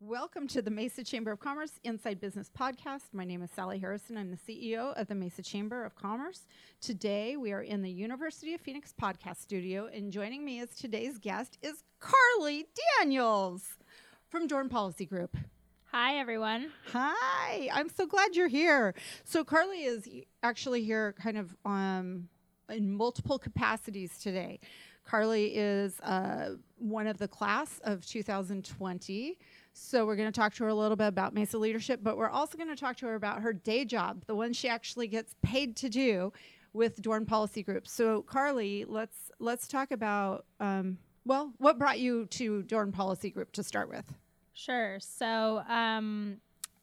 Welcome 0.00 0.46
to 0.48 0.62
the 0.62 0.70
Mesa 0.70 1.02
Chamber 1.02 1.32
of 1.32 1.40
Commerce 1.40 1.80
Inside 1.82 2.20
Business 2.20 2.48
Podcast. 2.56 3.12
My 3.12 3.24
name 3.24 3.42
is 3.42 3.50
Sally 3.50 3.80
Harrison. 3.80 4.16
I'm 4.16 4.30
the 4.30 4.36
CEO 4.36 4.96
of 4.96 5.08
the 5.08 5.14
Mesa 5.16 5.42
Chamber 5.42 5.84
of 5.84 5.96
Commerce. 5.96 6.46
Today 6.80 7.36
we 7.36 7.50
are 7.50 7.62
in 7.62 7.82
the 7.82 7.90
University 7.90 8.54
of 8.54 8.60
Phoenix 8.60 8.94
podcast 9.02 9.38
studio, 9.38 9.88
and 9.92 10.12
joining 10.12 10.44
me 10.44 10.60
as 10.60 10.68
today's 10.76 11.18
guest 11.18 11.58
is 11.62 11.82
Carly 11.98 12.66
Daniels 13.00 13.64
from 14.28 14.46
Dorn 14.46 14.68
Policy 14.68 15.04
Group. 15.04 15.36
Hi, 15.86 16.18
everyone. 16.18 16.70
Hi, 16.92 17.68
I'm 17.72 17.88
so 17.88 18.06
glad 18.06 18.36
you're 18.36 18.46
here. 18.46 18.94
So, 19.24 19.42
Carly 19.42 19.82
is 19.82 20.08
actually 20.44 20.84
here 20.84 21.12
kind 21.20 21.38
of 21.38 21.56
um, 21.64 22.28
in 22.68 22.96
multiple 22.96 23.40
capacities 23.40 24.16
today. 24.18 24.60
Carly 25.08 25.56
is 25.56 25.98
uh, 26.00 26.50
one 26.76 27.06
of 27.06 27.16
the 27.16 27.28
class 27.28 27.80
of 27.84 28.04
2020. 28.04 29.38
So 29.72 30.04
we're 30.04 30.16
going 30.16 30.30
to 30.30 30.38
talk 30.38 30.52
to 30.54 30.64
her 30.64 30.68
a 30.68 30.74
little 30.74 30.96
bit 30.96 31.06
about 31.06 31.32
Mesa 31.32 31.56
leadership, 31.56 32.00
but 32.02 32.18
we're 32.18 32.28
also 32.28 32.58
going 32.58 32.68
to 32.68 32.76
talk 32.76 32.98
to 32.98 33.06
her 33.06 33.14
about 33.14 33.40
her 33.40 33.54
day 33.54 33.86
job, 33.86 34.24
the 34.26 34.34
one 34.34 34.52
she 34.52 34.68
actually 34.68 35.08
gets 35.08 35.34
paid 35.42 35.76
to 35.76 35.88
do 35.88 36.30
with 36.74 37.00
Dorn 37.00 37.24
Policy 37.24 37.62
Group. 37.62 37.88
So 37.88 38.20
Carly, 38.20 38.84
let's 38.86 39.30
let's 39.38 39.66
talk 39.66 39.92
about 39.92 40.44
um, 40.60 40.98
well, 41.24 41.54
what 41.56 41.78
brought 41.78 41.98
you 41.98 42.26
to 42.26 42.62
Dorn 42.64 42.92
Policy 42.92 43.30
Group 43.30 43.52
to 43.52 43.62
start 43.62 43.88
with? 43.88 44.04
Sure. 44.52 44.98
So 45.00 45.62
um, 45.68 46.36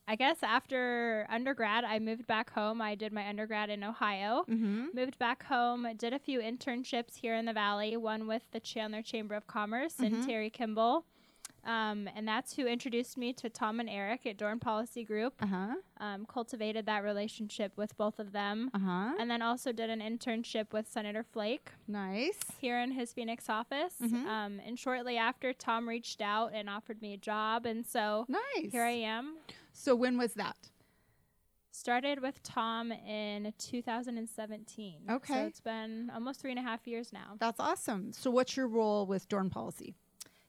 I 0.08 0.16
guess 0.16 0.38
after 0.44 1.26
undergrad, 1.30 1.84
I 1.84 1.98
moved 2.00 2.28
back 2.28 2.52
home. 2.52 2.82
I 2.82 2.94
did 2.96 3.12
my 3.12 3.28
undergrad 3.28 3.70
in 3.70 3.84
Ohio. 3.84 4.46
Mm-hmm. 4.50 4.88
Moved 4.94 5.18
back 5.18 5.44
home, 5.46 5.88
did 5.98 6.14
a 6.14 6.20
few 6.20 6.40
internships 6.40 7.16
here 7.18 7.36
in 7.36 7.46
the 7.46 7.54
Valley, 7.54 7.98
one 7.98 8.28
with 8.28 8.44
the 8.52 8.60
Chandler 8.60 9.02
Chamber 9.02 9.34
of 9.36 9.48
Commerce 9.48 10.00
and 10.00 10.16
Mhm. 10.18 10.26
Terri 10.28 10.54
Kimble. 10.54 11.06
Um, 11.64 12.08
and 12.16 12.28
that's 12.28 12.56
who 12.56 12.68
introduced 12.68 13.18
me 13.18 13.34
to 13.34 13.50
Tom 13.50 13.80
and 13.80 13.90
Eric 13.90 14.28
at 14.28 14.38
Dorn 14.38 14.60
Policy 14.60 15.04
Group. 15.04 15.34
Uh 15.42 15.48
huh. 15.48 15.76
Um, 15.98 16.28
cultivated 16.28 16.86
that 16.86 17.04
relationship 17.04 17.72
with 17.76 17.98
both 17.98 18.20
of 18.20 18.32
them. 18.34 18.70
Uh 18.76 18.80
huh. 18.80 19.14
And 19.18 19.32
then 19.32 19.42
also 19.42 19.72
did 19.72 19.90
an 19.90 20.00
internship 20.02 20.72
with 20.72 20.88
Senator 20.88 21.24
Flake 21.24 21.72
Nice. 21.88 22.38
here 22.60 22.80
in 22.80 22.92
his 22.92 23.12
Phoenix 23.14 23.50
office. 23.50 23.96
Mhm. 24.00 24.28
Um, 24.28 24.62
and 24.64 24.78
shortly 24.78 25.18
after, 25.18 25.52
Tom 25.54 25.90
reached 25.90 26.22
out 26.22 26.52
and 26.54 26.70
offered 26.70 27.02
me 27.02 27.14
a 27.14 27.18
job. 27.18 27.66
And 27.66 27.84
so 27.88 28.28
Nice. 28.30 28.72
here 28.72 28.84
I 28.84 28.92
am. 28.92 29.38
So 29.78 29.96
when 29.96 30.18
was 30.18 30.34
that? 30.36 30.56
Started 31.72 32.22
with 32.22 32.42
Tom 32.42 32.92
in 32.94 33.54
2017. 33.58 35.02
Okay. 35.12 35.34
So 35.34 35.40
it's 35.42 35.60
been 35.60 36.10
almost 36.14 36.40
three 36.40 36.52
and 36.52 36.60
a 36.60 36.64
half 36.64 36.88
years 36.88 37.12
now. 37.12 37.36
That's 37.40 37.60
awesome. 37.60 38.14
So 38.14 38.32
what's 38.32 38.56
your 38.56 38.68
role 38.68 39.06
with 39.06 39.28
Dorn 39.28 39.50
Policy? 39.50 39.96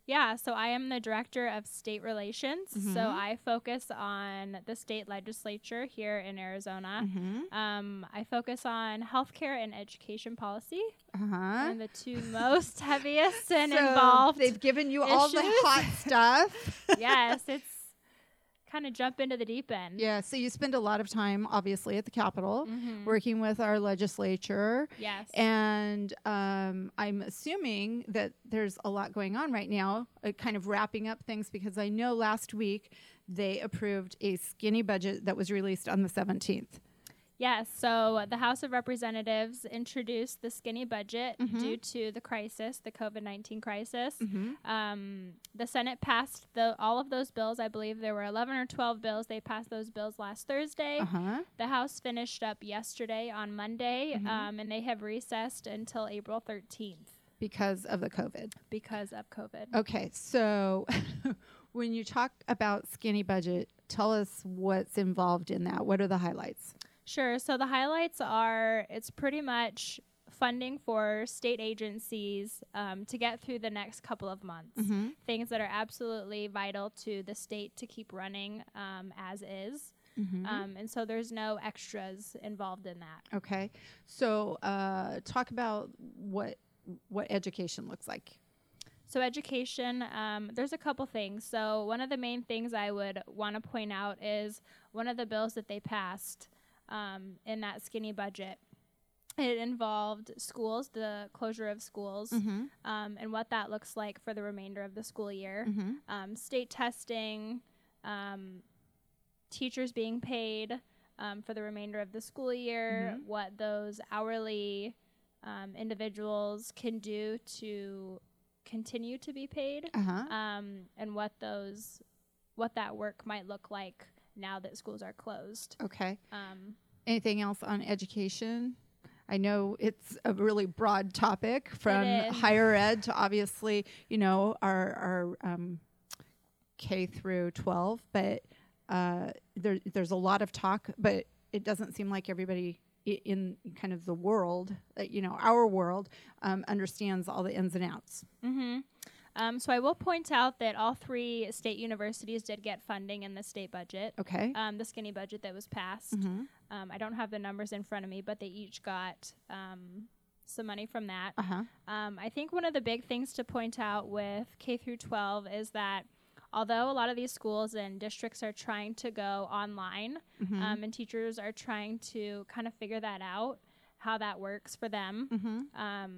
Yeah, 0.07 0.37
so 0.37 0.53
I 0.53 0.69
am 0.69 0.89
the 0.89 1.01
director 1.01 1.49
of 1.49 1.67
state 1.67 2.01
relations. 2.01 2.69
Mhm. 2.79 2.95
So 2.95 3.01
I 3.01 3.39
focus 3.45 3.91
on 3.91 4.59
the 4.65 4.77
state 4.77 5.09
legislature 5.09 5.85
here 5.87 6.21
in 6.21 6.39
Arizona. 6.39 7.03
Mm-hmm. 7.05 7.53
Um, 7.53 8.07
I 8.15 8.23
focus 8.23 8.65
on 8.65 9.03
healthcare 9.03 9.61
and 9.61 9.75
education 9.75 10.37
policy, 10.37 10.81
Uh 11.13 11.19
huh. 11.29 11.71
and 11.71 11.81
the 11.81 11.89
two 11.89 12.19
most 12.31 12.79
heaviest 12.79 13.51
and 13.51 13.73
So 13.73 13.79
involved. 13.79 14.39
They've 14.39 14.61
given 14.61 14.93
you 14.93 15.03
all 15.03 15.29
the 15.29 15.43
hot 15.43 15.85
stuff. 15.99 16.87
yes, 17.01 17.41
it's 17.49 17.67
kind 18.77 18.87
of 18.87 18.93
jump 18.93 19.21
into 19.21 19.39
the 19.39 19.45
deep 19.47 19.71
end. 19.73 19.99
Yeah, 19.99 20.21
so 20.21 20.37
you 20.37 20.51
spend 20.51 20.75
a 20.75 20.79
lot 20.79 21.01
of 21.01 21.09
time, 21.09 21.47
obviously, 21.51 21.97
at 21.97 22.05
the 22.05 22.11
Capitol, 22.11 22.67
Mhm. 22.69 23.07
working 23.07 23.41
with 23.41 23.59
our 23.59 23.81
legislature. 23.81 24.87
Yes. 24.99 25.31
And 25.33 26.13
um, 26.27 26.93
I'm 26.99 27.23
assuming 27.23 28.05
that 28.09 28.33
there's 28.45 28.77
a 28.85 28.91
lot 28.91 29.13
going 29.15 29.35
on 29.35 29.51
right 29.51 29.71
now, 29.71 30.09
uh, 30.23 30.33
kind 30.33 30.57
of 30.59 30.67
wrapping 30.69 31.09
up 31.09 31.25
things, 31.25 31.49
because 31.49 31.79
I 31.79 31.89
know 31.89 32.13
last 32.13 32.53
week 32.53 32.93
they 33.27 33.61
approved 33.61 34.15
a 34.21 34.37
skinny 34.37 34.83
budget 34.83 35.25
that 35.25 35.39
was 35.39 35.51
released 35.51 35.89
on 35.89 36.03
the 36.03 36.09
17th. 36.11 36.79
Yes, 37.39 37.69
so 37.75 38.25
the 38.31 38.39
House 38.39 38.63
of 38.63 38.73
Representatives 38.73 39.67
introduced 39.67 40.41
the 40.41 40.51
skinny 40.51 40.87
budget 40.87 41.37
Mhm. 41.39 41.61
due 41.61 41.77
to 41.77 42.11
the 42.11 42.21
crisis, 42.21 42.79
the 42.79 42.91
COVID 42.91 43.23
19 43.23 43.61
crisis. 43.61 44.17
Mm-hmm. 44.23 44.53
Um, 44.71 45.33
the 45.55 45.67
Senate 45.67 46.01
passed 46.01 46.47
the, 46.55 46.75
all 46.79 46.99
of 46.99 47.11
those 47.11 47.31
bills. 47.31 47.61
I 47.61 47.69
believe 47.69 48.01
there 48.01 48.15
were 48.15 48.25
11 48.25 48.57
or 48.57 48.65
12 48.65 49.03
bills. 49.03 49.27
They 49.27 49.41
passed 49.41 49.69
those 49.69 49.91
bills 49.91 50.19
last 50.19 50.47
Thursday. 50.49 50.99
Uh 51.01 51.05
huh. 51.05 51.43
The 51.59 51.67
House 51.67 52.01
finished 52.01 52.43
up 52.43 52.59
yesterday 52.63 53.29
on 53.31 53.55
Monday, 53.55 54.15
Mhm. 54.19 54.27
um, 54.27 54.59
and 54.59 54.73
they 54.73 54.81
have 54.81 55.03
recessed 55.03 55.67
until 55.67 56.09
April 56.09 56.41
13th 56.41 57.19
Because 57.39 57.85
of 57.85 58.01
the 58.01 58.09
COVID. 58.09 58.55
because 58.71 59.13
of 59.13 59.29
COVID. 59.29 59.75
Okay, 59.75 60.09
so 60.15 60.87
when 61.73 61.93
you 61.93 62.03
talk 62.03 62.33
about 62.49 62.87
skinny 62.89 63.23
budget, 63.23 63.69
tell 63.89 64.11
us 64.11 64.41
what's 64.43 64.97
involved 64.97 65.51
in 65.51 65.65
that. 65.65 65.85
What 65.85 66.01
are 66.01 66.09
the 66.09 66.19
highlights? 66.19 66.75
Sure. 67.07 67.39
So 67.39 67.57
the 67.57 67.67
highlights 67.67 68.21
are 68.21 68.85
it's 68.91 69.11
pretty 69.11 69.41
much 69.41 70.01
funding 70.29 70.79
for 70.79 71.25
state 71.27 71.61
agencies 71.61 72.63
um, 72.75 73.07
to 73.07 73.17
get 73.17 73.41
through 73.41 73.61
the 73.61 73.71
next 73.71 74.03
couple 74.03 74.29
of 74.29 74.45
months. 74.45 74.77
Mm-hmm. 74.79 75.09
Things 75.25 75.49
that 75.49 75.61
are 75.61 75.69
absolutely 75.71 76.49
vital 76.49 76.91
to 77.05 77.23
the 77.23 77.35
state 77.35 77.75
to 77.77 77.87
keep 77.87 78.13
running 78.13 78.63
um, 78.75 79.15
as 79.17 79.43
is. 79.43 79.95
Mm-hmm. 80.19 80.47
Um, 80.47 80.77
and 80.77 80.91
so 80.91 81.05
there's 81.05 81.31
no 81.31 81.59
extras 81.65 82.37
involved 82.43 82.87
in 82.87 82.99
that. 83.01 83.37
Okay, 83.37 83.71
so 84.07 84.59
uh, 84.63 85.21
talk 85.25 85.51
about 85.51 85.91
what 86.17 86.57
what 87.09 87.27
education 87.31 87.89
looks 87.89 88.09
like. 88.09 88.39
So, 89.09 89.21
education, 89.21 90.03
um, 90.13 90.51
there's 90.55 90.73
a 90.73 90.79
couple 90.79 91.07
things. 91.07 91.45
So, 91.45 91.85
one 91.85 92.01
of 92.01 92.11
the 92.11 92.17
main 92.17 92.43
things 92.43 92.75
I 92.75 92.91
would 92.91 93.23
want 93.29 93.55
to 93.55 93.61
point 93.61 93.93
out 93.93 94.21
is 94.21 94.61
one 94.93 95.07
of 95.07 95.17
the 95.17 95.27
bills 95.27 95.55
that 95.55 95.69
they 95.69 95.79
passed 95.79 96.49
um, 96.89 97.37
in 97.45 97.61
that 97.61 97.83
skinny 97.85 98.13
budget. 98.13 98.59
It 99.39 99.59
involved 99.59 100.33
schools, 100.39 100.89
the 100.95 101.29
closure 101.35 101.69
of 101.69 101.83
schools, 101.83 102.31
Mm-hmm. 102.31 102.65
um, 102.91 103.17
and 103.21 103.33
what 103.33 103.51
that 103.51 103.71
looks 103.71 103.97
like 103.97 104.23
for 104.25 104.33
the 104.33 104.43
remainder 104.43 104.83
of 104.83 104.95
the 104.95 105.03
school 105.05 105.31
year. 105.31 105.67
Mm-hmm. 105.69 105.91
Um, 106.09 106.37
state 106.37 106.71
testing, 106.71 107.61
um, 108.03 108.63
teachers 109.51 109.93
being 109.93 110.21
paid 110.21 110.81
um, 111.19 111.43
for 111.43 111.55
the 111.55 111.63
remainder 111.63 112.01
of 112.01 112.13
the 112.13 112.21
school 112.21 112.53
year, 112.53 113.15
Mhm. 113.17 113.25
what 113.27 113.57
those 113.59 114.01
hourly 114.11 114.95
um, 115.43 115.77
individuals 115.77 116.73
can 116.75 116.99
do 116.99 117.39
to 117.59 118.21
continue 118.65 119.17
to 119.19 119.33
be 119.33 119.47
paid, 119.47 119.89
Uh 119.95 120.01
huh. 120.03 120.35
um, 120.35 120.87
and 120.97 121.15
what 121.15 121.33
those 121.41 122.01
what 122.57 122.75
that 122.75 122.97
work 122.97 123.25
might 123.27 123.47
look 123.47 123.71
like 123.71 124.07
now 124.37 124.59
that 124.61 124.77
schools 124.77 125.03
are 125.03 125.13
closed. 125.13 125.77
Okay. 125.83 126.19
Um, 126.33 126.75
Anything 127.07 127.41
else 127.41 127.63
on 127.63 127.83
education? 127.83 128.75
I 129.29 129.37
know 129.39 129.77
it's 129.79 130.17
a 130.25 130.33
really 130.33 130.67
broad 130.67 131.13
topic 131.15 131.71
from 131.71 132.07
higher 132.31 132.75
ed 132.75 133.03
to 133.05 133.13
obviously, 133.15 133.85
you 134.09 134.19
know, 134.19 134.55
our 134.63 134.93
our 134.95 135.37
um, 135.53 135.81
K 136.79 137.07
through 137.07 137.53
12, 137.53 138.03
but 138.13 138.43
uh, 138.89 139.31
there, 139.57 139.79
there's 139.93 140.11
a 140.11 140.17
lot 140.17 140.43
of 140.43 140.53
talk, 140.53 140.91
but 140.99 141.25
it 141.53 141.65
doesn't 141.65 141.95
seem 141.95 142.11
like 142.11 142.29
everybody 142.29 142.79
i- 143.09 143.21
in 143.25 143.57
kind 143.75 143.93
of 143.93 144.05
the 144.05 144.15
world, 144.15 144.75
uh, 144.99 145.03
you 145.03 145.23
know, 145.23 145.37
our 145.41 145.67
world, 145.67 146.09
um, 146.43 146.65
understands 146.69 147.29
all 147.29 147.43
the 147.43 147.53
ins 147.55 147.75
and 147.75 147.83
outs. 147.85 148.25
hmm 148.43 148.81
Um, 149.37 149.59
so 149.59 149.73
I 149.73 149.79
will 149.81 149.95
point 149.95 150.33
out 150.33 150.59
that 150.61 150.75
all 150.77 150.95
three 150.95 151.49
state 151.53 151.77
universities 151.79 152.43
did 152.43 152.63
get 152.63 152.83
funding 152.83 153.23
in 153.23 153.35
the 153.35 153.43
state 153.43 153.71
budget, 153.71 154.15
Okay. 154.19 154.53
um, 154.55 154.79
the 154.79 154.85
skinny 154.85 155.13
budget 155.13 155.43
that 155.43 155.55
was 155.55 155.67
passed. 155.69 156.19
Mm-hmm. 156.19 156.43
Um, 156.71 156.91
I 156.91 156.99
don't 156.99 157.13
have 157.15 157.31
the 157.31 157.39
numbers 157.39 157.73
in 157.73 157.83
front 157.85 158.05
of 158.05 158.11
me, 158.11 158.21
but 158.23 158.41
they 158.41 158.47
each 158.47 158.83
got 158.83 159.33
um, 159.51 160.05
some 160.47 160.67
money 160.67 160.87
from 160.87 161.07
that. 161.09 161.33
Uh 161.39 161.43
huh. 161.43 161.63
Um, 161.87 162.19
I 162.21 162.29
think 162.29 162.53
one 162.53 162.65
of 162.65 162.73
the 162.75 162.81
big 162.81 163.05
things 163.05 163.33
to 163.35 163.45
point 163.45 163.79
out 163.79 164.09
with 164.09 164.47
K 164.59 164.77
through 164.77 164.97
12 164.97 165.47
is 165.53 165.71
that 165.71 166.05
although 166.53 166.91
a 166.91 166.93
lot 166.95 167.09
of 167.11 167.17
these 167.17 167.33
schools 167.33 167.75
and 167.75 168.01
districts 168.01 168.43
are 168.43 168.53
trying 168.53 168.95
to 168.97 169.11
go 169.11 169.49
online, 169.53 170.19
Mm-hmm. 170.43 170.63
um, 170.63 170.83
and 170.83 170.93
teachers 170.95 171.39
are 171.39 171.53
trying 171.53 171.99
to 171.99 172.45
kind 172.49 172.67
of 172.67 172.75
figure 172.75 173.01
that 173.01 173.21
out, 173.23 173.59
how 173.99 174.19
that 174.19 174.39
works 174.41 174.77
for 174.77 174.89
them. 174.89 175.29
mm-hmm. 175.33 175.81
Um, 175.81 176.13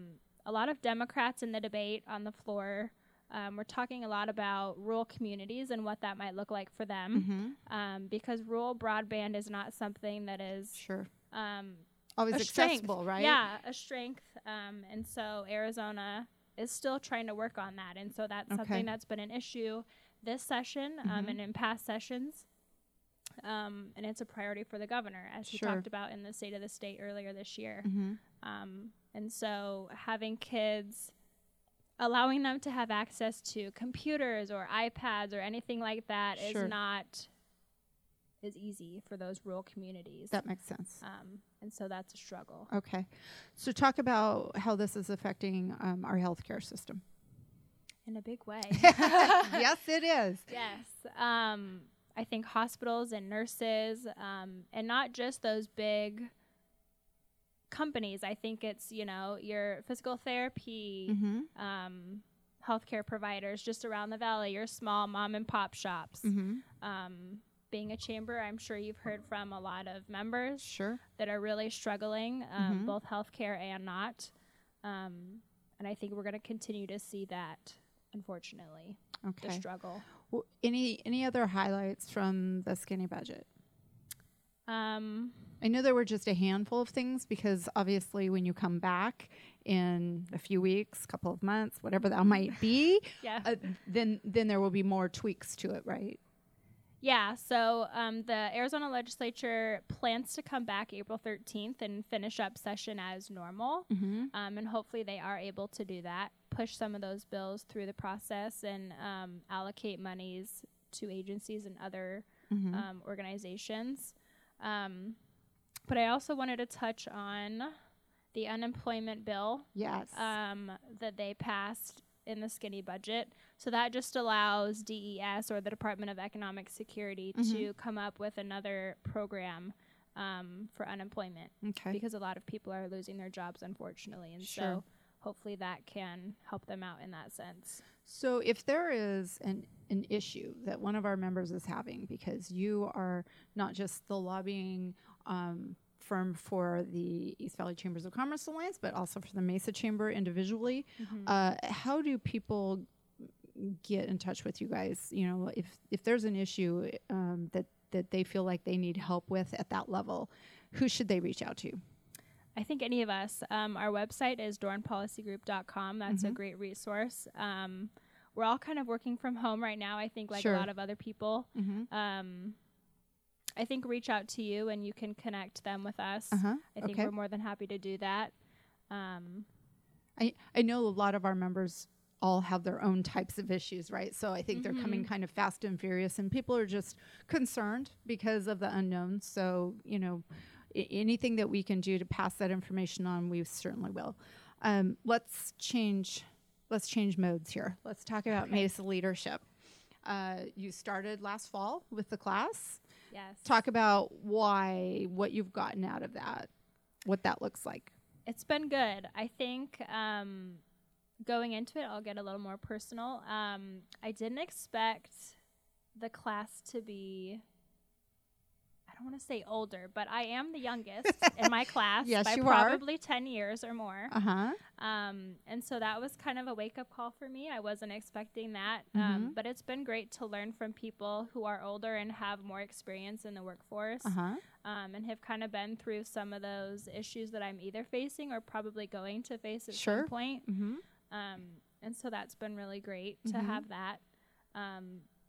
a 0.47 0.53
lot 0.53 0.69
of 0.69 0.81
Democrats 0.81 1.43
in 1.43 1.53
the 1.53 1.61
debate 1.61 2.03
on 2.09 2.25
the 2.25 2.33
floor 2.33 2.91
um, 3.31 3.57
were 3.57 3.65
talking 3.65 4.05
a 4.05 4.09
lot 4.09 4.29
about 4.29 4.75
rural 4.79 5.05
communities 5.05 5.71
and 5.71 5.85
what 5.85 6.01
that 6.01 6.17
might 6.17 6.35
look 6.35 6.51
like 6.51 6.75
for 6.77 6.85
them, 6.85 7.55
Mm-hmm. 7.69 7.75
um, 7.77 8.07
because 8.09 8.43
rural 8.43 8.75
broadband 8.75 9.37
is 9.37 9.51
not 9.51 9.75
something 9.75 10.27
that 10.27 10.41
is 10.41 10.75
Sure. 10.75 11.07
um, 11.33 11.75
Always 12.17 12.37
a 12.37 12.45
strength. 12.45 12.73
accessible, 12.73 13.05
right? 13.05 13.23
Yeah, 13.23 13.59
a 13.65 13.73
strength. 13.75 14.25
Um, 14.47 14.85
and 14.91 15.07
so 15.07 15.45
Arizona 15.49 16.27
is 16.57 16.71
still 16.71 16.99
trying 16.99 17.27
to 17.29 17.35
work 17.35 17.59
on 17.59 17.77
that, 17.77 17.95
and 17.97 18.13
so 18.15 18.27
that's 18.27 18.49
Okay. 18.51 18.57
something 18.57 18.87
that's 18.87 19.05
been 19.05 19.21
an 19.21 19.31
issue 19.31 19.85
this 20.23 20.43
session 20.43 20.99
um, 21.05 21.27
Mhm. 21.27 21.31
and 21.31 21.41
in 21.41 21.53
past 21.53 21.85
sessions. 21.87 22.47
Um, 23.45 23.93
and 23.97 24.05
it's 24.05 24.21
a 24.21 24.27
priority 24.27 24.65
for 24.65 24.79
the 24.79 24.87
governor, 24.87 25.31
as 25.33 25.49
he 25.49 25.59
talked 25.59 25.87
about 25.87 26.11
in 26.11 26.23
the 26.25 26.33
State 26.33 26.55
of 26.55 26.61
the 26.61 26.69
State 26.69 26.99
earlier 27.01 27.33
this 27.33 27.57
year. 27.57 27.85
Mm-hmm. 27.87 28.15
Um, 28.43 28.91
and 29.15 29.31
so 29.33 29.89
having 29.95 30.37
kids 30.39 31.13
allowing 31.99 32.43
them 32.43 32.61
to 32.61 32.71
have 32.71 32.91
access 32.91 33.41
to 33.41 33.71
computers 33.73 34.51
or 34.51 34.69
iPads 34.73 35.33
or 35.35 35.41
anything 35.41 35.81
like 35.81 36.07
that 36.09 36.39
is 36.39 36.53
Sure. 36.53 36.69
not 36.69 37.27
as 38.45 38.57
easy 38.57 39.03
for 39.09 39.17
those 39.17 39.41
rural 39.45 39.65
communities. 39.65 40.31
That 40.31 40.47
makes 40.47 40.65
sense. 40.65 41.01
um, 41.03 41.41
and 41.61 41.73
so 41.73 41.89
that's 41.89 42.15
a 42.15 42.17
struggle. 42.17 42.69
Okay. 42.73 43.05
So 43.55 43.73
talk 43.73 43.99
about 43.99 44.57
how 44.57 44.77
this 44.77 44.95
is 44.95 45.11
affecting 45.11 45.75
um, 45.81 46.05
our 46.05 46.17
healthcare 46.17 46.63
system. 46.63 47.03
In 48.07 48.17
a 48.17 48.23
big 48.23 48.47
way. 48.47 48.61
yes, 48.83 49.79
it 49.89 50.05
is. 50.05 50.39
Yes. 50.51 50.87
Um, 51.19 51.81
I 52.17 52.25
think 52.25 52.47
hospitals 52.47 53.13
and 53.13 53.29
nurses, 53.29 54.07
um, 54.17 54.65
and 54.73 54.87
not 54.87 55.13
just 55.13 55.43
those 55.43 55.67
big 55.67 56.23
companies. 57.71 58.23
I 58.25 58.35
think 58.35 58.65
it's, 58.65 58.91
you 58.93 59.05
know, 59.05 59.39
your 59.41 59.83
physical 59.87 60.17
therapy, 60.17 61.09
Mm-hmm. 61.13 61.63
um, 61.63 62.23
healthcare 62.67 63.05
providers 63.07 63.63
just 63.63 63.85
around 63.85 64.11
the 64.11 64.19
valley, 64.19 64.53
your 64.53 64.67
small 64.67 65.07
mom 65.07 65.35
and 65.35 65.47
pop 65.49 65.73
shops. 65.75 66.21
Mm-hmm. 66.23 66.57
Um, 66.87 67.39
being 67.71 67.93
a 67.93 67.97
chamber, 67.97 68.39
I'm 68.41 68.59
sure 68.59 68.77
you've 68.77 68.99
heard 68.99 69.23
from 69.29 69.53
a 69.53 69.61
lot 69.61 69.87
of 69.87 70.09
members 70.09 70.63
Sure. 70.63 70.99
that 71.19 71.29
are 71.29 71.41
really 71.41 71.71
struggling, 71.71 72.45
um, 72.55 72.81
Mhm. 72.81 72.87
both 72.87 73.05
healthcare 73.05 73.59
and 73.59 73.85
not. 73.85 74.31
Um, 74.85 75.41
and 75.79 75.87
I 75.89 75.95
think 75.95 76.13
we're 76.15 76.23
going 76.23 76.33
to 76.35 76.39
continue 76.41 76.87
to 76.89 76.99
see 76.99 77.25
that, 77.27 77.75
unfortunately, 78.15 78.97
the 79.43 79.51
struggle. 79.53 80.03
W- 80.31 80.45
any 80.63 81.01
any 81.07 81.25
other 81.25 81.47
highlights 81.47 82.11
from 82.11 82.63
the 82.63 82.75
skinny 82.75 83.07
budget? 83.07 83.47
Um, 84.67 85.33
I 85.63 85.69
know 85.69 85.83
there 85.83 85.95
were 85.95 86.05
just 86.05 86.29
a 86.29 86.35
handful 86.35 86.81
of 86.81 86.89
things 86.89 87.27
because 87.27 87.69
obviously 87.75 88.31
when 88.31 88.45
you 88.45 88.53
come 88.53 88.79
back 88.79 89.29
in 89.65 90.27
a 90.33 90.39
few 90.39 90.61
weeks, 90.61 91.05
couple 91.07 91.33
of 91.33 91.43
months, 91.43 91.79
whatever 91.83 92.09
that 92.09 92.25
might 92.27 92.59
be, 92.61 93.01
yeah. 93.23 93.41
uh, 93.45 93.57
then 93.87 94.21
then 94.25 94.49
there 94.49 94.61
will 94.61 94.71
be 94.71 94.83
more 94.83 95.09
tweaks 95.09 95.57
to 95.57 95.71
it, 95.71 95.83
right? 95.85 96.19
Yeah, 97.01 97.37
so 97.37 97.87
um, 97.95 98.25
the 98.25 98.51
Arizona 98.57 98.91
legislature 98.91 99.83
plans 99.87 100.35
to 100.35 100.43
come 100.43 100.65
back 100.65 100.93
April 100.93 101.21
13th 101.25 101.81
and 101.81 102.05
finish 102.07 102.41
up 102.41 102.59
session 102.59 102.99
as 102.99 103.31
normal. 103.31 103.87
Mm-hmm. 103.93 104.25
Um, 104.35 104.59
and 104.59 104.67
hopefully 104.67 105.05
they 105.05 105.21
are 105.21 105.39
able 105.39 105.69
to 105.69 105.85
do 105.85 106.03
that, 106.03 106.31
push 106.51 106.75
some 106.75 106.97
of 106.97 107.01
those 107.01 107.25
bills 107.25 107.65
through 107.69 107.87
the 107.87 107.93
process 107.93 108.65
and 108.65 108.93
um, 109.01 109.43
allocate 109.49 110.01
monies 110.01 110.63
to 110.93 111.09
agencies 111.11 111.67
and 111.67 111.77
other 111.85 112.25
Mm-hmm. 112.53 112.75
um, 112.75 113.03
organizations. 113.07 114.15
Um, 114.63 115.17
but 115.89 115.99
I 115.99 116.09
also 116.09 116.35
wanted 116.35 116.59
to 116.59 116.67
touch 116.67 117.09
on 117.09 117.63
the 118.35 118.47
unemployment 118.47 119.25
bill 119.25 119.63
yes. 119.75 120.09
um, 120.17 120.71
that 121.01 121.17
they 121.17 121.35
passed 121.35 122.03
in 122.27 122.41
the 122.41 122.49
skinny 122.49 122.83
budget. 122.83 123.33
So 123.57 123.71
that 123.71 123.93
just 123.93 124.15
allows 124.15 124.83
DES 124.83 125.51
or 125.51 125.61
the 125.61 125.71
Department 125.71 126.11
of 126.11 126.19
Economic 126.19 126.69
Security 126.69 127.33
Mhm. 127.37 127.53
to 127.53 127.75
come 127.75 127.97
up 127.99 128.21
with 128.21 128.37
another 128.39 128.97
program 129.03 129.73
um, 130.15 130.69
for 130.75 130.87
unemployment 130.89 131.51
okay. 131.69 131.93
because 131.93 132.13
a 132.13 132.19
lot 132.19 132.37
of 132.37 132.45
people 132.45 132.73
are 132.73 132.89
losing 132.89 133.17
their 133.17 133.31
jobs, 133.31 133.63
unfortunately. 133.63 134.35
And 134.35 134.45
Sure. 134.45 134.65
so 134.65 134.85
hopefully 135.21 135.55
that 135.57 135.87
can 135.87 136.35
help 136.43 136.67
them 136.67 136.83
out 136.83 137.01
in 137.03 137.13
that 137.13 137.33
sense. 137.33 137.83
So 138.05 138.39
if 138.39 138.65
there 138.65 138.91
is 138.91 139.39
an 139.43 139.67
an 139.91 140.05
issue 140.11 140.55
that 140.67 140.79
one 140.79 140.95
of 140.95 141.07
our 141.07 141.17
members 141.17 141.51
is 141.51 141.65
having 141.65 142.05
because 142.05 142.51
you 142.51 142.91
are 142.95 143.25
not 143.55 143.73
just 143.73 144.07
the 144.07 144.19
lobbying 144.21 144.95
um, 145.29 145.77
firm 146.01 146.35
for 146.35 146.85
the 146.91 147.37
East 147.39 147.57
Valley 147.57 147.75
Chambers 147.75 148.05
of 148.07 148.13
Commerce 148.13 148.47
Alliance, 148.49 148.79
but 148.81 148.95
also 148.95 149.21
for 149.21 149.33
the 149.35 149.43
Mesa 149.43 149.71
Chamber 149.73 150.11
individually, 150.11 150.85
uh, 151.27 151.55
how 151.65 152.03
do 152.03 152.19
people 152.19 152.81
get 153.83 154.09
in 154.09 154.19
touch 154.19 154.45
with 154.45 154.61
you 154.61 154.69
guys? 154.69 155.09
You 155.11 155.27
know, 155.29 155.51
if 155.57 155.67
if 155.91 156.03
there's 156.05 156.25
an 156.25 156.35
issue 156.37 156.91
um, 157.11 157.49
that 157.53 157.67
that 157.91 158.11
they 158.11 158.23
feel 158.25 158.45
like 158.45 158.65
they 158.65 158.77
need 158.77 158.97
help 158.97 159.31
with 159.31 159.55
at 159.59 159.71
that 159.71 159.89
level, 159.89 160.31
who 160.73 160.89
should 160.89 161.09
they 161.09 161.21
reach 161.21 161.43
out 161.43 161.57
to? 161.59 161.73
I 162.57 162.65
think 162.65 162.83
any 162.83 163.03
of 163.03 163.09
us. 163.09 163.43
Um, 163.51 163.77
our 163.77 163.91
website 163.91 164.41
is 164.41 164.59
dornpolicygroup.com. 164.59 165.99
That's 165.99 166.25
a 166.25 166.29
Mhm. 166.31 166.35
great 166.35 166.59
resource. 166.59 167.29
Um, 167.37 167.91
we're 168.35 168.45
all 168.45 168.59
kind 168.59 168.79
of 168.79 168.87
working 168.89 169.17
from 169.17 169.37
home 169.37 169.63
right 169.63 169.79
now, 169.79 169.97
I 169.99 170.09
think, 170.09 170.31
like 170.31 170.43
Sure. 170.43 170.55
a 170.55 170.59
lot 170.59 170.69
of 170.69 170.79
other 170.79 170.97
people. 170.97 171.47
Mm-hmm. 171.57 171.95
Um, 171.95 172.55
I 173.59 173.65
think 173.65 173.85
reach 173.85 174.09
out 174.09 174.29
to 174.29 174.43
you 174.43 174.69
and 174.69 174.87
you 174.87 174.93
can 174.93 175.15
connect 175.15 175.65
them 175.65 175.83
with 175.85 175.99
us. 175.99 176.29
Uh 176.33 176.37
huh. 176.37 176.55
I 176.77 176.81
think 176.81 176.93
okay. 176.99 177.05
we're 177.05 177.11
more 177.11 177.29
than 177.29 177.41
happy 177.41 177.67
to 177.67 177.79
do 177.79 177.99
that. 177.99 178.33
Um, 178.91 179.45
I, 180.21 180.35
I 180.55 180.63
know 180.63 180.81
a 180.81 180.89
lot 180.89 181.15
of 181.15 181.25
our 181.25 181.35
members 181.35 181.89
all 182.21 182.41
have 182.41 182.65
their 182.65 182.83
own 182.83 183.03
types 183.03 183.39
of 183.39 183.51
issues, 183.51 183.91
right? 183.91 184.15
So 184.15 184.33
I 184.33 184.43
think 184.43 184.63
they're 184.63 184.73
coming 184.73 185.05
Mhm. 185.05 185.09
kind 185.09 185.25
of 185.25 185.31
fast 185.31 185.65
and 185.65 185.79
furious, 185.79 186.19
and 186.19 186.31
people 186.33 186.57
are 186.57 186.67
just 186.67 186.97
concerned 187.29 187.91
because 188.07 188.49
of 188.49 188.59
the 188.59 188.75
unknown. 188.77 189.21
So, 189.21 189.75
you 189.85 189.99
know, 190.01 190.25
I- 190.75 190.89
anything 190.91 191.37
that 191.37 191.49
we 191.49 191.63
can 191.63 191.81
do 191.81 191.97
to 191.99 192.05
pass 192.05 192.35
that 192.35 192.51
information 192.51 193.07
on, 193.07 193.29
we 193.29 193.45
certainly 193.45 193.91
will. 193.93 194.17
Um, 194.63 194.97
let's 195.05 195.53
change. 195.59 196.25
Let's 196.71 196.89
change 196.89 197.17
modes 197.19 197.51
here. 197.53 197.79
Let's 197.85 198.05
talk 198.05 198.27
about 198.27 198.45
Okay. 198.49 198.63
Mesa 198.63 198.83
leadership. 198.83 199.41
Uh, 200.05 200.41
you 200.57 200.73
started 200.73 201.23
last 201.23 201.51
fall 201.51 201.85
with 201.91 202.11
the 202.11 202.17
class. 202.17 202.81
Yes. 203.13 203.37
Talk 203.45 203.67
about 203.67 204.13
why, 204.23 205.07
what 205.09 205.33
you've 205.33 205.53
gotten 205.53 205.85
out 205.85 206.03
of 206.03 206.15
that, 206.15 206.49
what 207.05 207.23
that 207.25 207.43
looks 207.43 207.65
like. 207.65 207.93
It's 208.27 208.45
been 208.45 208.69
good. 208.69 209.09
I 209.15 209.31
think 209.39 209.81
um, 209.93 210.55
going 211.27 211.53
into 211.53 211.79
it, 211.79 211.85
I'll 211.85 212.03
get 212.03 212.19
a 212.19 212.23
little 212.23 212.41
more 212.41 212.57
personal. 212.57 213.23
Um, 213.29 213.83
I 214.03 214.13
didn't 214.13 214.39
expect 214.39 215.11
the 215.99 216.09
class 216.09 216.63
to 216.73 216.81
be. 216.81 217.41
I 218.99 219.03
don't 219.05 219.13
want 219.13 219.21
to 219.21 219.27
say 219.27 219.45
older, 219.47 219.89
but 219.95 220.09
I 220.11 220.23
am 220.23 220.53
the 220.53 220.59
youngest 220.59 221.13
in 221.39 221.51
my 221.51 221.65
class 221.75 222.07
Yes, 222.09 222.25
by 222.25 222.35
you 222.35 222.43
are. 222.49 222.69
probably 222.71 222.99
ten 222.99 223.27
years 223.29 223.63
or 223.63 223.73
more. 223.73 224.09
Uh 224.11 224.19
huh. 224.21 224.51
Um, 224.85 225.37
and 225.47 225.63
so 225.63 225.79
that 225.79 226.01
was 226.01 226.17
kind 226.17 226.37
of 226.39 226.49
a 226.49 226.55
wake 226.55 226.79
up 226.79 226.91
call 226.91 227.13
for 227.17 227.29
me. 227.29 227.49
I 227.49 227.61
wasn't 227.61 227.93
expecting 227.93 228.55
that. 228.55 228.83
Mhm. 228.97 229.01
Um, 229.01 229.33
but 229.37 229.47
it's 229.47 229.63
been 229.63 229.85
great 229.85 230.11
to 230.13 230.27
learn 230.27 230.53
from 230.53 230.73
people 230.73 231.29
who 231.33 231.45
are 231.45 231.63
older 231.63 231.95
and 231.95 232.11
have 232.11 232.43
more 232.43 232.61
experience 232.61 233.25
in 233.25 233.35
the 233.35 233.43
workforce 233.43 234.05
Uh 234.05 234.11
huh. 234.11 234.35
um, 234.65 234.95
and 234.97 235.07
have 235.07 235.21
kind 235.21 235.45
of 235.45 235.53
been 235.53 235.77
through 235.77 236.03
some 236.05 236.33
of 236.33 236.43
those 236.43 236.89
issues 236.93 237.31
that 237.31 237.43
I'm 237.43 237.61
either 237.61 237.85
facing 237.85 238.33
or 238.33 238.41
probably 238.41 238.89
going 238.89 239.23
to 239.25 239.39
face 239.39 239.69
at 239.69 239.77
Sure. 239.77 240.01
some 240.01 240.09
point. 240.09 240.51
Mm-hmm. 240.51 240.75
Um, 241.13 241.41
and 241.83 241.95
so 241.95 242.11
that's 242.11 242.35
been 242.35 242.57
really 242.57 242.81
great 242.81 243.19
to 243.27 243.35
Mhm. 243.35 243.47
have 243.47 243.69
that. 243.69 243.99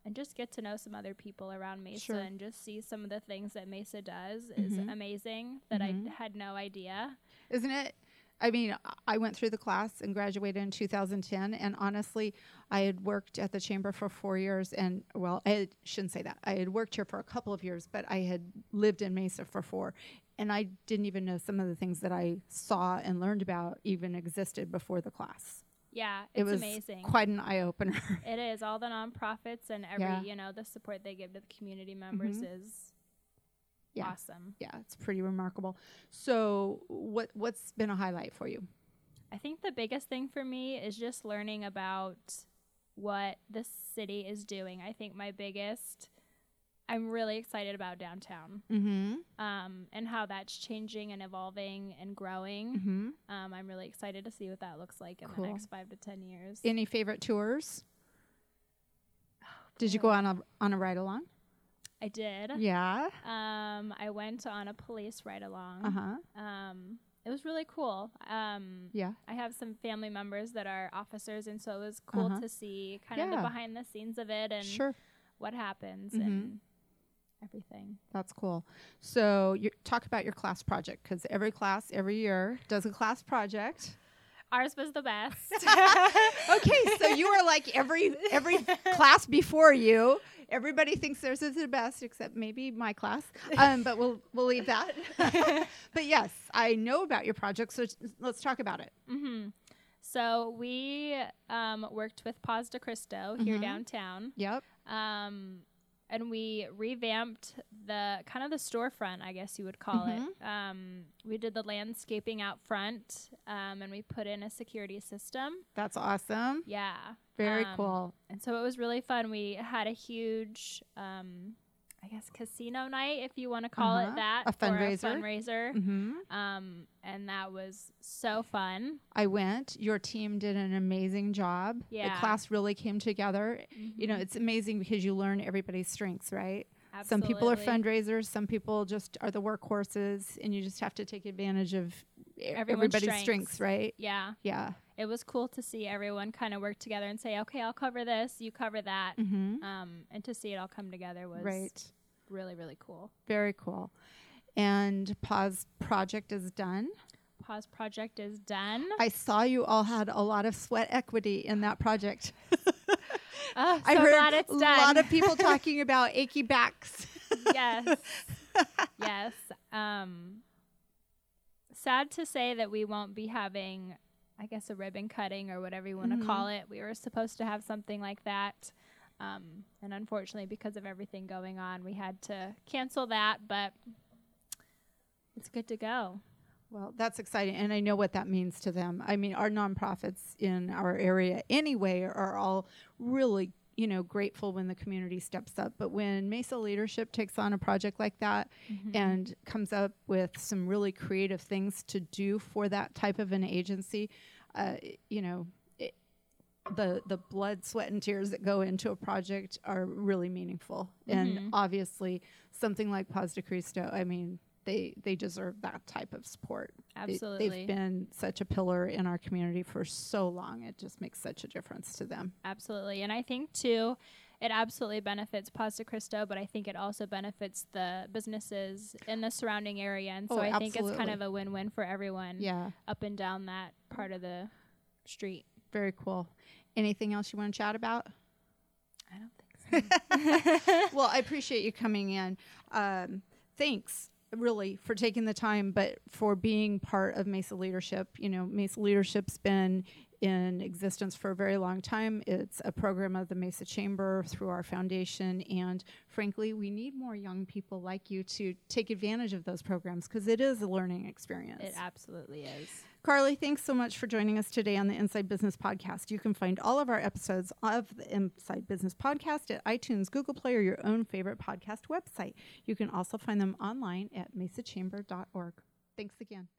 And 0.05 0.15
just 0.15 0.35
get 0.35 0.51
to 0.53 0.61
know 0.61 0.75
some 0.77 0.95
other 0.95 1.13
people 1.13 1.51
around 1.51 1.83
Mesa 1.83 1.99
Sure. 1.99 2.15
and 2.19 2.39
just 2.39 2.63
see 2.63 2.81
some 2.81 3.03
of 3.03 3.09
the 3.09 3.19
things 3.19 3.53
that 3.53 3.67
Mesa 3.67 4.01
does 4.01 4.49
is 4.51 4.73
Mhm. 4.73 4.91
amazing 4.91 5.61
that 5.69 5.81
Mhm. 5.81 6.07
I 6.07 6.11
had 6.11 6.35
no 6.35 6.55
idea. 6.55 7.17
Isn't 7.49 7.69
it? 7.71 7.95
I 8.41 8.51
mean, 8.51 8.73
I- 8.85 8.93
I 9.05 9.17
went 9.17 9.35
through 9.35 9.49
the 9.49 9.57
class 9.57 9.99
and 9.99 10.13
graduated 10.13 10.63
in 10.63 10.71
2010. 10.71 11.53
And 11.53 11.75
honestly, 11.77 12.33
I 12.71 12.81
had 12.81 13.01
worked 13.01 13.37
at 13.37 13.51
the 13.51 13.59
chamber 13.59 13.91
for 13.91 14.07
four 14.07 14.37
years. 14.37 14.71
And, 14.71 15.03
well, 15.13 15.41
I 15.45 15.49
had- 15.49 15.75
shouldn't 15.83 16.13
say 16.13 16.21
that. 16.21 16.39
I 16.45 16.55
had 16.55 16.69
worked 16.69 16.95
here 16.95 17.03
for 17.03 17.19
a 17.19 17.23
couple 17.23 17.51
of 17.51 17.63
years, 17.65 17.85
but 17.87 18.05
I 18.07 18.19
had 18.19 18.53
lived 18.71 19.01
in 19.01 19.13
Mesa 19.13 19.43
for 19.43 19.61
four. 19.61 19.93
And 20.37 20.53
I 20.53 20.63
didn't 20.85 21.05
even 21.07 21.25
know 21.25 21.37
some 21.37 21.59
of 21.59 21.67
the 21.67 21.75
things 21.75 21.99
that 21.99 22.13
I 22.13 22.39
saw 22.47 22.99
and 22.99 23.19
learned 23.19 23.41
about 23.41 23.81
even 23.83 24.15
existed 24.15 24.71
before 24.71 25.01
the 25.01 25.11
class. 25.11 25.65
Yeah, 25.91 26.23
It 26.35 26.43
was 26.43 26.61
amazing. 26.61 27.03
Quite 27.03 27.27
an 27.29 27.39
eye 27.39 27.61
opener. 27.61 27.93
It 28.25 28.37
is 28.39 28.61
all 28.61 28.77
the 28.79 28.85
nonprofits 28.87 29.69
and 29.69 29.85
every 29.85 30.03
Yeah. 30.05 30.21
you 30.21 30.35
know 30.35 30.51
the 30.51 30.63
support 30.65 31.03
they 31.03 31.15
give 31.15 31.33
to 31.33 31.39
the 31.41 31.53
community 31.57 31.95
members 31.95 32.37
Mhm. 32.37 32.55
is 32.61 32.93
Yeah. 33.95 34.07
awesome. 34.09 34.55
yeah, 34.59 34.77
it's 34.79 34.95
pretty 34.95 35.21
remarkable. 35.21 35.75
So, 36.11 36.83
what 36.87 37.31
what's 37.33 37.71
been 37.73 37.89
a 37.89 37.95
highlight 37.95 38.33
for 38.33 38.47
you? 38.47 38.67
I 39.31 39.37
think 39.37 39.61
the 39.61 39.71
biggest 39.71 40.09
thing 40.09 40.27
for 40.27 40.43
me 40.43 40.77
is 40.77 40.95
just 40.97 41.25
learning 41.25 41.63
about 41.65 42.45
what 42.95 43.37
the 43.49 43.63
city 43.63 44.21
is 44.27 44.43
doing. 44.45 44.81
I 44.81 44.93
think 44.93 45.15
my 45.15 45.31
biggest 45.31 46.09
I'm 46.89 47.09
really 47.11 47.37
excited 47.37 47.75
about 47.75 47.99
downtown 47.99 48.63
Mm-hmm. 48.71 49.15
um, 49.43 49.85
and 49.93 50.07
how 50.07 50.25
that's 50.25 50.57
changing 50.57 51.11
and 51.11 51.21
evolving 51.21 51.93
and 52.01 52.15
growing. 52.15 52.75
Mm-hmm. 52.75 53.33
Um, 53.33 53.53
I'm 53.53 53.67
really 53.67 53.85
excited 53.87 54.25
to 54.25 54.31
see 54.31 54.49
what 54.49 54.59
that 54.61 54.79
looks 54.79 54.99
like 54.99 55.21
in 55.21 55.27
Cool. 55.29 55.45
the 55.45 55.51
next 55.51 55.67
five 55.69 55.87
to 55.89 55.95
ten 55.95 56.21
years. 56.23 56.59
Any 56.65 56.85
favorite 56.85 57.21
tours? 57.21 57.83
Did 59.77 59.93
you 59.93 59.99
go 59.99 60.09
on 60.09 60.25
a 60.25 60.37
on 60.59 60.73
a 60.73 60.77
ride 60.77 60.97
along? 60.97 61.21
I 62.01 62.07
did. 62.07 62.51
Yeah. 62.57 63.09
Um, 63.25 63.93
I 63.99 64.09
went 64.09 64.45
on 64.47 64.67
a 64.67 64.73
police 64.73 65.21
ride 65.25 65.43
along. 65.43 65.85
Uh 65.85 65.91
huh. 65.91 66.41
Um, 66.41 66.97
it 67.25 67.29
was 67.29 67.45
really 67.45 67.65
cool. 67.67 68.09
Um, 68.29 68.89
Yeah. 68.93 69.11
I 69.27 69.33
have 69.33 69.53
some 69.53 69.75
family 69.75 70.09
members 70.09 70.53
that 70.53 70.65
are 70.67 70.89
officers, 70.93 71.47
and 71.47 71.61
so 71.61 71.75
it 71.75 71.79
was 71.79 72.01
cool 72.05 72.25
Uh-huh. 72.27 72.39
to 72.41 72.49
see 72.49 72.99
kind 73.07 73.21
of 73.21 73.29
the 73.29 73.37
behind 73.37 73.75
the 73.75 73.83
scenes 73.85 74.17
of 74.17 74.29
it 74.29 74.51
and 74.51 74.65
Sure. 74.65 74.95
what 75.37 75.53
happens 75.53 76.13
Mhm. 76.13 76.25
and 76.25 76.59
everything. 77.43 77.97
That's 78.11 78.33
cool. 78.33 78.65
So 79.01 79.53
you 79.53 79.69
talk 79.83 80.05
about 80.05 80.23
your 80.23 80.33
class 80.33 80.61
project 80.63 81.03
because 81.03 81.25
every 81.29 81.51
class 81.51 81.89
every 81.93 82.15
year 82.17 82.59
does 82.67 82.85
a 82.85 82.89
class 82.89 83.21
project. 83.23 83.97
Ours 84.51 84.75
was 84.75 84.91
the 84.93 85.03
best. 85.03 85.53
okay, 86.49 86.97
so 86.99 87.07
you 87.09 87.27
are 87.27 87.45
like 87.45 87.75
every 87.75 88.15
every 88.31 88.57
class 88.95 89.25
before 89.25 89.73
you. 89.73 90.19
Everybody 90.49 90.95
thinks 90.95 91.21
theirs 91.21 91.43
is 91.43 91.53
the 91.55 91.67
best, 91.67 92.01
except 92.01 92.35
maybe 92.35 92.71
my 92.71 92.91
class. 92.91 93.21
Um, 93.57 93.83
but 93.83 93.99
we'll 93.99 94.19
we'll 94.33 94.47
leave 94.47 94.65
that. 94.65 94.89
but 95.93 96.05
yes, 96.05 96.31
I 96.51 96.73
know 96.73 97.03
about 97.03 97.25
your 97.25 97.35
project, 97.35 97.73
so 97.73 97.85
let's 98.19 98.41
talk 98.41 98.59
about 98.59 98.79
it. 98.79 98.91
hmm 99.07 99.49
So 100.01 100.55
we 100.57 101.15
um, 101.51 101.85
worked 101.91 102.23
with 102.25 102.41
Paz 102.41 102.69
de 102.69 102.79
Cristo 102.79 103.35
here 103.39 103.57
Mhm. 103.57 103.61
downtown, 103.61 104.33
Yep. 104.37 104.63
um, 104.87 105.59
and 106.19 106.29
we 106.29 106.67
revamped 106.75 107.55
the 107.85 108.19
kind 108.25 108.43
of 108.43 108.51
the 108.51 108.57
storefront, 108.57 109.21
I 109.23 109.31
guess 109.33 109.57
you 109.57 109.65
would 109.65 109.79
call 109.79 110.05
it. 110.07 110.45
Um, 110.45 111.05
we 111.25 111.37
did 111.37 111.53
the 111.53 111.63
landscaping 111.63 112.41
out 112.41 112.59
front, 112.67 113.29
um, 113.47 113.81
and 113.81 113.91
we 113.91 114.01
put 114.01 114.27
in 114.27 114.43
a 114.43 114.49
security 114.49 114.99
system. 114.99 115.53
That's 115.75 115.97
awesome. 115.97 116.63
Yeah, 116.65 116.95
Very 117.37 117.63
Um, 117.65 117.75
cool. 117.77 118.13
and 118.29 118.41
so 118.41 118.57
it 118.57 118.61
was 118.61 118.77
really 118.77 119.01
fun. 119.01 119.29
We 119.31 119.53
had 119.53 119.87
a 119.87 119.91
huge, 119.91 120.83
um, 120.97 121.55
I 122.03 122.07
guess, 122.07 122.29
casino 122.33 122.87
night, 122.87 123.19
if 123.23 123.31
you 123.35 123.49
want 123.49 123.65
to 123.65 123.69
call 123.69 123.97
Uh-huh. 123.97 124.07
it 124.11 124.15
that, 124.15 124.43
A 124.45 124.53
fundraiser. 124.53 125.21
fundraiser. 125.21 125.71
hmm 125.73 126.13
Um, 126.33 126.87
and 127.03 127.27
that 127.29 127.51
was 127.51 127.91
so 128.01 128.41
fun. 128.43 128.99
I 129.13 129.27
went. 129.27 129.75
Your 129.79 129.99
team 129.99 130.39
did 130.39 130.55
an 130.55 130.73
amazing 130.73 131.33
job. 131.33 131.83
Yeah, 131.89 132.13
The 132.15 132.19
class 132.19 132.49
really 132.51 132.73
came 132.73 132.99
together. 132.99 133.63
You 133.97 134.07
know, 134.07 134.15
Mhm. 134.15 134.21
it's 134.21 134.35
amazing 134.35 134.79
because 134.79 135.03
you 135.03 135.13
learn 135.13 135.41
everybody's 135.41 135.89
strengths, 135.89 136.31
right? 136.31 136.67
Absolutely. 136.93 137.07
Some 137.09 137.21
people 137.37 137.49
are 137.51 137.55
fundraisers, 137.57 138.25
some 138.25 138.47
people 138.47 138.85
just 138.85 139.17
are 139.21 139.29
the 139.29 139.41
workhorses, 139.41 140.37
and 140.43 140.55
you 140.55 140.61
just 140.63 140.79
have 140.79 140.95
to 140.95 141.05
take 141.05 141.25
advantage 141.25 141.73
of 141.73 141.93
Everyone's 142.39 142.59
everybody's 142.95 143.01
strengths. 143.03 143.21
strengths, 143.21 143.59
right? 143.59 143.93
Yeah, 143.97 144.33
Yeah. 144.43 144.73
It 144.99 145.07
was 145.07 145.23
cool 145.23 145.47
to 145.49 145.61
see 145.61 145.87
everyone 145.87 146.31
kind 146.33 146.53
of 146.53 146.61
work 146.61 146.77
together 146.77 147.07
and 147.07 147.17
say, 147.19 147.39
"Okay, 147.39 147.61
I'll 147.61 147.71
cover 147.85 148.03
this, 148.03 148.35
you 148.39 148.51
cover 148.51 148.81
that," 148.81 149.13
Mm-hmm. 149.17 149.63
um, 149.63 149.89
and 150.11 150.23
to 150.25 150.33
see 150.33 150.53
it 150.53 150.57
all 150.57 150.67
come 150.67 150.91
together 150.91 151.29
was 151.29 151.41
Right. 151.41 151.81
really, 152.29 152.53
really 152.53 152.75
cool. 152.79 153.09
Very 153.25 153.53
cool. 153.53 153.91
And 154.57 155.15
Paz 155.21 155.67
project 155.79 156.33
is 156.33 156.51
done. 156.51 156.89
Paz 157.41 157.65
project 157.65 158.19
is 158.19 158.39
done. 158.39 158.85
I 158.99 159.07
saw 159.07 159.43
you 159.43 159.63
all 159.63 159.83
had 159.85 160.09
a 160.09 160.21
lot 160.21 160.45
of 160.45 160.53
sweat 160.53 160.89
equity 160.91 161.39
in 161.39 161.61
that 161.61 161.79
project. 161.79 162.33
Oh, 163.55 163.77
so 163.83 163.91
I 163.91 163.95
heard 163.95 164.33
a 164.47 164.53
lot 164.53 164.97
of 164.97 165.09
people 165.09 165.35
talking 165.49 165.81
about 165.81 166.11
achy 166.13 166.43
backs. 166.43 167.07
yes. 167.53 167.97
yes. 169.01 169.33
Um, 169.73 170.43
sad 171.73 172.11
to 172.11 172.25
say 172.27 172.53
that 172.53 172.69
we 172.69 172.85
won't 172.85 173.15
be 173.15 173.25
having, 173.27 173.95
I 174.39 174.45
guess, 174.45 174.69
a 174.69 174.75
ribbon 174.75 175.09
cutting 175.09 175.51
or 175.51 175.59
whatever 175.59 175.87
you 175.87 175.97
want 175.97 176.11
to 176.11 176.17
Mhm. 176.17 176.25
call 176.25 176.47
it. 176.47 176.69
We 176.69 176.79
were 176.81 176.93
supposed 176.93 177.37
to 177.37 177.45
have 177.45 177.61
something 177.63 177.99
like 177.99 178.23
that. 178.23 178.71
Um, 179.19 179.65
and 179.81 179.93
unfortunately, 179.93 180.45
because 180.45 180.77
of 180.77 180.85
everything 180.85 181.27
going 181.27 181.59
on, 181.59 181.83
we 181.83 181.93
had 181.93 182.21
to 182.23 182.55
cancel 182.65 183.05
that, 183.07 183.47
but 183.47 183.73
it's 185.35 185.49
good 185.49 185.67
to 185.67 185.77
go. 185.77 186.21
Well, 186.71 186.93
that's 186.95 187.19
exciting. 187.19 187.55
And 187.55 187.73
I 187.73 187.79
know 187.79 187.95
what 187.95 188.13
that 188.13 188.27
means 188.27 188.59
to 188.61 188.71
them. 188.71 189.03
I 189.05 189.17
mean, 189.17 189.33
our 189.33 189.49
nonprofits 189.49 190.35
in 190.37 190.69
our 190.69 190.95
area 190.95 191.43
anyway 191.49 192.01
are 192.03 192.37
all 192.37 192.67
really, 192.99 193.51
you 193.79 193.87
know, 193.87 194.03
grateful 194.03 194.51
when 194.51 194.67
the 194.67 194.75
community 194.75 195.21
steps 195.21 195.57
up. 195.57 195.71
But 195.77 195.91
when 195.91 196.27
Mesa 196.27 196.57
leadership 196.57 197.13
takes 197.13 197.39
on 197.39 197.53
a 197.53 197.57
project 197.57 197.97
like 197.97 198.19
that 198.19 198.49
and 198.93 199.33
comes 199.45 199.71
up 199.71 199.93
with 200.07 200.31
some 200.37 200.67
really 200.67 200.91
creative 200.91 201.39
things 201.39 201.81
to 201.83 202.01
do 202.01 202.39
for 202.39 202.67
that 202.67 202.93
type 202.93 203.19
of 203.19 203.31
an 203.31 203.41
agency, 203.45 204.09
uh, 204.53 204.73
you 205.09 205.21
know, 205.21 205.47
it, 205.77 205.93
the 206.75 207.01
the 207.07 207.15
blood, 207.15 207.63
sweat, 207.63 207.89
and 207.89 208.03
tears 208.03 208.31
that 208.31 208.43
go 208.43 208.59
into 208.59 208.91
a 208.91 208.97
project 208.97 209.57
are 209.63 209.85
really 209.85 210.27
meaningful. 210.27 210.89
And 211.07 211.37
Mhm. 211.37 211.49
obviously, 211.53 212.21
something 212.51 212.91
like 212.91 213.07
Paz 213.07 213.33
de 213.33 213.41
Cristo, 213.41 213.89
I 213.93 214.03
mean, 214.03 214.39
they 214.69 214.93
they 215.03 215.15
deserve 215.15 215.55
that 215.61 215.85
type 215.87 216.13
of 216.13 216.25
support. 216.25 216.73
They- 216.95 217.13
Absolutely. 217.13 217.49
they've 217.49 217.67
been 217.67 218.07
such 218.11 218.41
a 218.41 218.45
pillar 218.45 218.85
in 218.85 219.07
our 219.07 219.17
community 219.17 219.63
for 219.63 219.83
so 219.83 220.29
long. 220.29 220.63
It 220.63 220.77
just 220.77 221.01
makes 221.01 221.19
such 221.19 221.43
a 221.43 221.47
difference 221.47 221.93
to 221.93 222.05
them. 222.05 222.33
Absolutely. 222.45 223.01
And 223.01 223.11
I 223.11 223.21
think 223.21 223.51
too, 223.53 223.97
it 224.41 224.51
absolutely 224.51 224.99
benefits 224.99 225.49
de 225.77 225.83
Cristo, 225.83 226.25
but 226.25 226.37
I 226.37 226.45
think 226.45 226.67
it 226.67 226.75
also 226.75 227.05
benefits 227.05 227.65
the 227.73 228.07
businesses 228.11 228.95
in 229.07 229.21
the 229.21 229.29
surrounding 229.31 229.81
area. 229.81 230.11
And 230.11 230.29
so 230.29 230.37
Oh, 230.37 230.41
I 230.41 230.57
think 230.59 230.75
it's 230.75 230.91
kind 230.91 231.09
of 231.09 231.21
a 231.21 231.29
win 231.31 231.51
win 231.51 231.69
for 231.69 231.83
everyone 231.83 232.37
Yeah, 232.39 232.71
up 232.87 233.01
and 233.03 233.17
down 233.17 233.47
that 233.47 233.73
part 233.89 234.11
of 234.11 234.21
the 234.21 234.49
street. 235.05 235.45
very 235.71 235.91
cool. 235.91 236.27
Anything 236.77 237.13
else 237.13 237.33
you 237.33 237.39
want 237.39 237.53
to 237.53 237.57
chat 237.57 237.75
about? 237.75 238.07
I 239.11 239.17
don't 239.17 239.31
think 239.71 239.93
so. 239.93 240.87
well, 240.93 241.09
I 241.11 241.17
appreciate 241.17 241.63
you 241.63 241.71
coming 241.71 242.11
in. 242.11 242.37
Um, 242.71 243.21
thanks, 243.57 244.09
really, 244.35 244.75
for 244.75 244.95
taking 244.95 245.25
the 245.25 245.33
time, 245.33 245.71
but 245.71 245.99
for 246.11 246.35
being 246.35 246.79
part 246.79 247.15
of 247.15 247.27
Mesa 247.27 247.55
Leadership. 247.55 248.07
You 248.17 248.29
know, 248.29 248.45
Mesa 248.45 248.79
Leadership's 248.79 249.37
been 249.37 249.83
in 250.21 250.61
existence 250.61 251.15
for 251.15 251.31
a 251.31 251.35
very 251.35 251.57
long 251.57 251.81
time. 251.81 252.23
It's 252.27 252.61
a 252.65 252.71
program 252.71 253.15
of 253.15 253.29
the 253.29 253.35
Mesa 253.35 253.65
Chamber 253.65 254.23
through 254.27 254.49
our 254.49 254.63
foundation, 254.63 255.41
and 255.43 255.83
frankly, 256.07 256.53
we 256.53 256.69
need 256.69 256.95
more 256.95 257.15
young 257.15 257.45
people 257.45 257.81
like 257.81 258.11
you 258.11 258.23
to 258.23 258.53
take 258.67 258.89
advantage 258.89 259.33
of 259.33 259.45
those 259.45 259.61
programs 259.61 260.07
because 260.07 260.27
it 260.27 260.41
is 260.41 260.61
a 260.61 260.67
learning 260.67 261.05
experience. 261.05 261.63
it 261.63 261.73
absolutely 261.77 262.43
is. 262.43 262.69
Carly, 263.01 263.35
thanks 263.35 263.63
so 263.63 263.73
much 263.73 263.97
for 263.97 264.07
joining 264.07 264.37
us 264.37 264.51
today 264.51 264.75
on 264.75 264.87
the 264.87 264.93
Inside 264.93 265.29
Business 265.29 265.55
Podcast. 265.55 266.11
You 266.11 266.19
can 266.19 266.33
find 266.33 266.59
all 266.59 266.79
of 266.79 266.89
our 266.89 266.99
episodes 266.99 267.53
of 267.63 267.87
the 267.95 268.13
Inside 268.13 268.67
Business 268.67 268.93
Podcast 268.93 269.49
at 269.51 269.63
iTunes, 269.63 270.11
Google 270.11 270.33
Play, 270.33 270.55
or 270.55 270.61
your 270.61 270.85
own 270.85 271.05
favorite 271.05 271.37
podcast 271.39 271.87
website. 271.89 272.33
You 272.65 272.75
can 272.75 272.89
also 272.89 273.17
find 273.17 273.39
them 273.39 273.55
online 273.61 274.09
at 274.13 274.35
mesachamber.org. 274.35 275.53
Thanks 275.95 276.15
again. 276.19 276.49